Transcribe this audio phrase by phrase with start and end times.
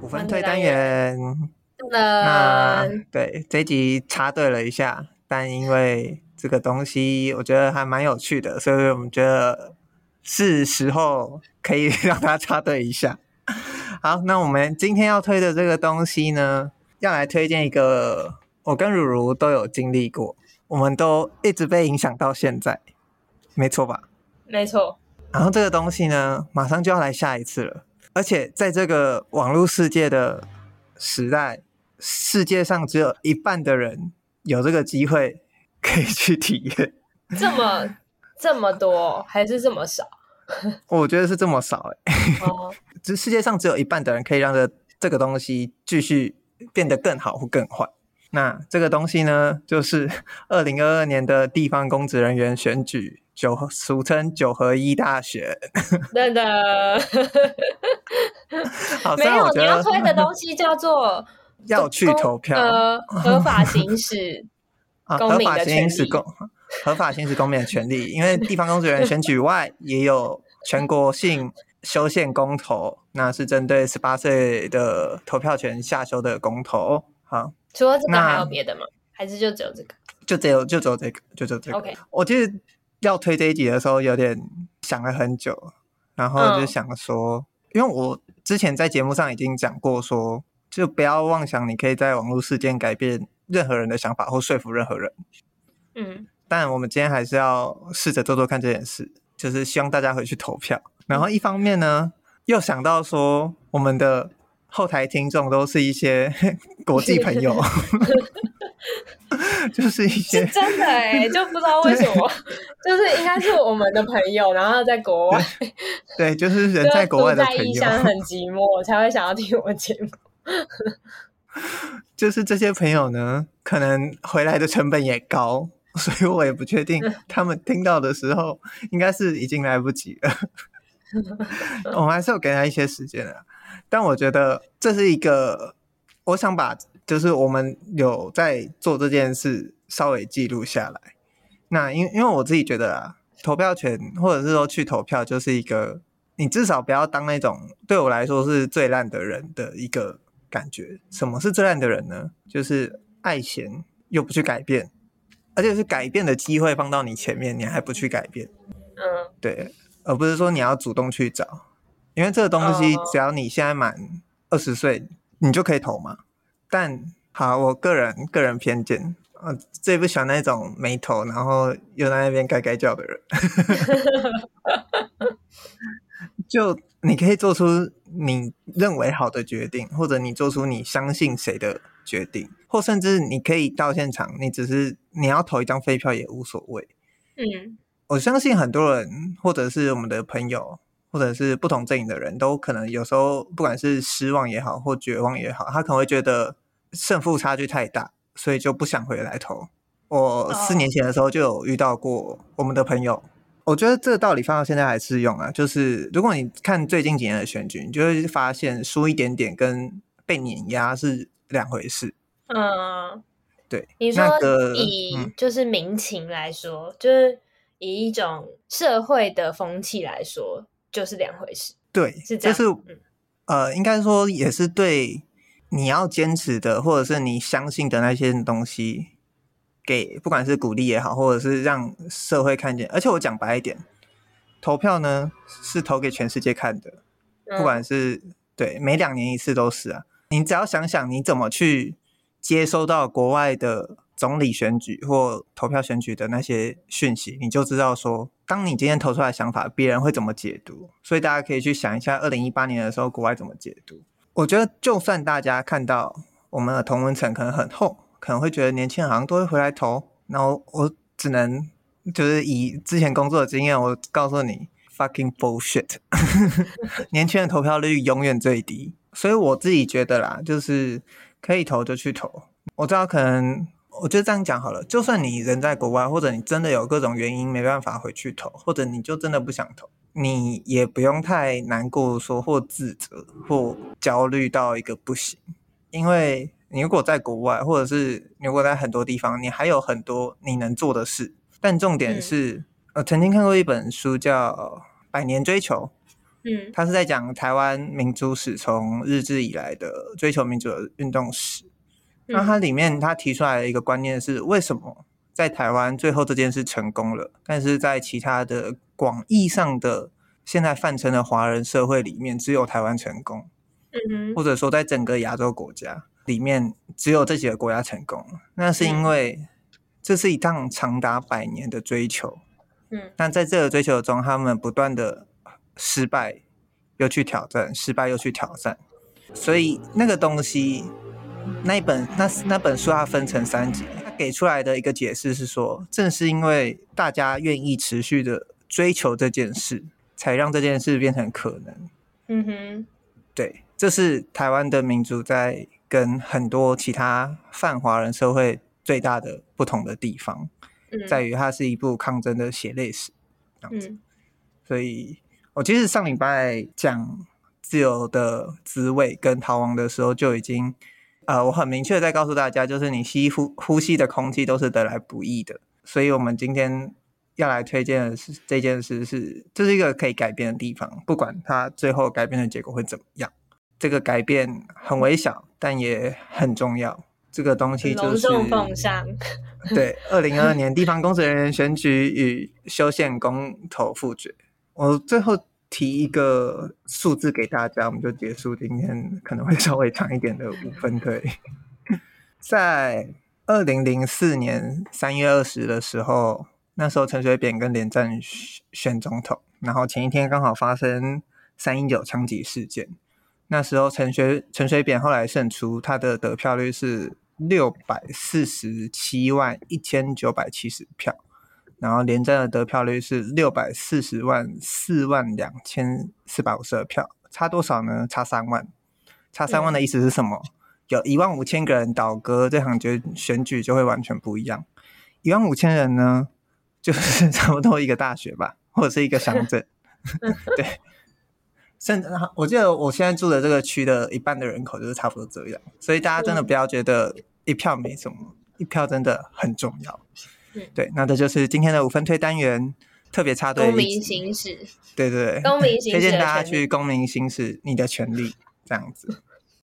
[0.00, 1.18] 五分推单元，
[1.90, 9.74] 那对这一集插队了一下，但因为这个东西我觉得还蛮有趣的，所以我们觉得
[10.22, 13.18] 是时候可以 让它插队一下。
[14.02, 20.36] 好，那我们今天要推的这个东西呢，要来推荐一个我跟如如都有经历过，
[20.68, 22.80] 我们都一直被影响到现在，
[23.54, 24.02] 没错吧？
[24.46, 24.98] 没错。
[25.32, 27.84] 然后这个东西呢，马上就要来下一次了。
[28.12, 30.46] 而且在这个网络世界的
[30.96, 31.62] 时代，
[31.98, 34.12] 世界上只有一半的人
[34.44, 35.42] 有这个机会
[35.82, 36.94] 可以去体验。
[37.36, 37.96] 这么
[38.38, 40.08] 这么多，还是这么少？
[40.88, 42.46] 我觉得是这么少哎、欸。
[42.46, 46.36] 哦， 这世界上只有一半的人可以让这这个东西继续
[46.72, 47.88] 变得更好或更坏。
[48.34, 50.10] 那这个东西呢，就是
[50.50, 55.56] 二零二二年的地方公职人员选举，九俗称九合一大选。
[56.12, 56.42] 真的，
[59.04, 61.24] 好，没有你要推的东西叫做
[61.66, 64.44] 要去投票，呃，合法行使
[65.06, 66.20] 公合法行使，公
[66.84, 68.10] 合法行使公民的权利。
[68.10, 71.52] 因为地方公职人员选举外，也有全国性
[71.84, 77.04] 修宪公投，那是针对十八岁的投票权下修的公投。
[77.22, 77.52] 好。
[77.74, 78.86] 除了这个还有别的吗？
[79.12, 79.94] 还是就只有这个？
[80.24, 81.76] 就只有就只有这个，就只有这个。
[81.76, 82.60] OK，我其实
[83.00, 84.40] 要推这一集的时候，有点
[84.82, 85.72] 想了很久，
[86.14, 95.12] 然后就想说，嗯、因为我之前在节目上已经讲过说，说就不要妄想你可以在网络事件改变任何人的想法或说服任何人。
[95.94, 100.80] 嗯，但我们今天还是要试着做做看这件事，就是希望大家回去投票。
[101.06, 102.12] 然后一方面呢，
[102.46, 104.30] 又想到说我们的。
[104.76, 106.34] 后台听众都是一些
[106.84, 107.54] 国际朋友，
[109.72, 112.28] 就是一些真的哎、欸，就不知道为什么，
[112.84, 115.40] 就是应该是我们的朋友，然后在国外，
[116.18, 120.08] 对，就是人在国外的朋友，异乡很寂寞，才会想要听我节目。
[122.16, 128.58] 就是这些朋友呢，可能回来的成本也高，所以我也不确定他们听到的时候，
[128.90, 130.36] 应该是已经来不及了。
[131.94, 133.36] 我们还是有给他一些时间的。
[133.88, 135.74] 但我觉得这是一个，
[136.24, 136.76] 我想把
[137.06, 141.00] 就是我们有在做这件事稍微记录下来。
[141.68, 146.00] 那因因为我自己觉得啊，投票权或者是说去投票，就是一个
[146.36, 151.00] 你至少不要当那种对我来说是最烂的人的一个感觉。
[151.10, 152.30] 什么是最烂的人呢？
[152.48, 154.90] 就是爱嫌又不去改变，
[155.54, 158.48] 而且是改变的机会放到你前面，你还不去改变。
[158.96, 159.74] 嗯，对，
[160.04, 161.66] 而不是说你要主动去找。
[162.14, 163.94] 因为这个东西，只要你现在满
[164.50, 165.08] 二十岁，
[165.38, 166.18] 你就可以投嘛。
[166.70, 173.20] 但好，我个人个人偏见，呃，最不喜欢那种没投，然后又在那边该该叫的人。
[176.48, 177.64] 就你可以做出
[178.04, 186.86] 你认为好的决定，或者你做出你相信谁的决定，或甚至你可以到现场，你只是你要投一张废票也无所谓。
[187.36, 187.76] 嗯，
[188.06, 190.78] 我相信很多人，或者是我们的朋友。
[191.14, 196.56] 或者是不同阵营的人都可能有时候，不管是失望也好，或绝望也好，他可能会觉得
[196.92, 199.68] 胜负差距太大，所以就不想回来投。
[200.08, 203.22] 我四年前的时候就有遇到过我们的朋友，
[203.62, 205.52] 我觉得这个道理放到现在还适用啊。
[205.52, 212.12] 就是如果你看最近几年的选举，你就会发现输一点点跟被碾压是两回事。
[212.48, 213.22] 嗯，
[213.68, 213.86] 对。
[213.98, 214.24] 你说
[214.74, 217.38] 以就是民情来说，嗯、就是
[217.78, 220.66] 以一种社会的风气来说。
[220.94, 222.56] 就是两回事，对，是这样。
[222.56, 222.82] 就是
[223.46, 225.24] 呃，应该说也是对
[225.70, 229.08] 你要坚持的，或者是你相信的那些东西，
[229.84, 232.88] 给不管是鼓励也好，或者是让社会看见。
[232.92, 233.76] 而且我讲白一点，
[234.62, 237.02] 投票呢是投给全世界看的，
[237.58, 240.04] 不管是、嗯、对每两年一次都是啊。
[240.30, 241.96] 你只要想想你怎么去
[242.40, 243.96] 接收到国外的。
[244.16, 250.90] 总理选举或投票选举的那些讯息，你就知道说，当你今天投出来想法，别人会怎么解读。
[251.02, 254.02] 所以大家可以去想一下，二零一八年的时候，国外怎么解读。
[254.34, 256.14] 我觉得，就算大家看到
[256.50, 260.08] 我们的同温层可能很厚，可能会觉得年轻人好像都会回来投。
[260.26, 261.70] 然后我只能
[262.12, 265.96] 就是以之前工作的经验，我告诉你，fucking bullshit，
[267.12, 268.94] 年轻人投票率永远最低。
[269.12, 271.02] 所以我自己觉得啦，就是
[271.40, 272.44] 可以投就去投。
[272.76, 273.66] 我知道可能。
[274.02, 285.38] 我就这样讲好了，就算你人在国外，或者你真的有各种原因没办法回去投，或者你就真的不想投，你也不用太难过，说或自责或焦虑到一个不行。
[285.90, 291.32] 因为你如果在国外，或者是你如果在很多地方，你还有很多你能做的事。
[291.60, 292.64] 但重点是，
[292.94, 294.50] 我曾经看过一本书叫
[295.10, 295.76] 《百年追求》，
[296.42, 301.64] 嗯，他是在讲台湾民主史从日治以来的追求民主的运动史。
[302.26, 310.10] 那它里面它提出来的一个观念是，为什么在台湾最后这件事成功了，但是在其他的广义上的
[310.44, 313.48] 现在泛称的华人社会里面，只有台湾成功？
[313.92, 319.46] 嗯哼，或者说在整个亚洲国家里面，只有这几个国家成功，那是因为
[320.02, 322.38] 这是一趟长达百年的追求。
[322.90, 325.26] 嗯，那在这个追求中，他们不断的
[325.76, 326.42] 失败，
[326.96, 328.78] 又去挑战，失败又去挑战，
[329.32, 330.84] 所以那个东西，
[331.62, 339.84] 那一本那那本书它分成三集，它给出来的一个解释是说，正是因为大家愿意持续的追求这件事，
[340.16, 341.90] 才让这件事变成可能。
[342.28, 342.86] 嗯哼，
[343.34, 350.48] 对，这是台湾的民族在跟很多其他泛华人社会最大的不同的地方。
[351.08, 353.10] 在于它是一部抗争的血泪史，
[353.60, 353.88] 这样子。
[353.88, 353.98] 嗯、
[354.64, 355.18] 所以
[355.54, 357.26] 我其实上礼拜讲
[357.60, 360.72] 自由的滋味跟逃亡的时候，就已经
[361.26, 365.60] 呃，我很明确的在告诉大家，就是你吸呼呼吸的空气都是得来不易的。
[365.84, 366.94] 所以我们今天
[367.36, 373.30] 要来推荐的是这件事是，是这是一个可以改变的地方，不管它最后改变的结果会怎么样，
[373.78, 377.04] 这个改变很微小，但也很重要。
[377.30, 379.04] 这个东西就是隆重奉上。
[379.70, 384.32] 对，二零二二年地方公职人员选举与修宪公投复决，
[384.74, 385.36] 我最后
[385.74, 391.20] 提一个数字给大家，我们就结束今天可能会稍微长一点的五分推。
[392.38, 393.12] 在
[393.46, 398.20] 二零零四年三月二十的时候，那时候陈水扁跟连战
[398.70, 401.20] 选总统，然后前一天刚好发生
[401.56, 402.90] 三一九枪击事件，
[403.48, 407.18] 那时候陈水陈水扁后来胜出，他的得票率是。
[407.36, 411.16] 六百四十七万一千九百七十票，
[411.84, 418.06] 然后连战的得票率是六百四十万四万两千四百五十二票，差多少呢？
[418.08, 418.66] 差三万，
[419.30, 420.42] 差三万的意思是什么？
[420.88, 424.64] 有一万五千个人倒戈，这场决选举就会完全不一样。
[425.20, 426.28] 一万五千人呢，
[426.80, 429.66] 就是差不多一个大学吧，或者是一个乡镇，
[430.56, 430.80] 对。
[431.78, 437.14] 甚至我记得我现在住的这个区的一半的人口就是差不多这样，所以大家真的不要觉得
[437.44, 440.00] 一票没什么，一票真的很重要。
[440.74, 442.74] 对，那这就是今天的五分推单元，
[443.10, 443.66] 特别插队。
[443.66, 444.58] 公民行使。
[444.96, 445.98] 对对对，公民行使。
[445.98, 448.34] 推荐大家去公民行使你的权利，
[448.64, 449.22] 这样子。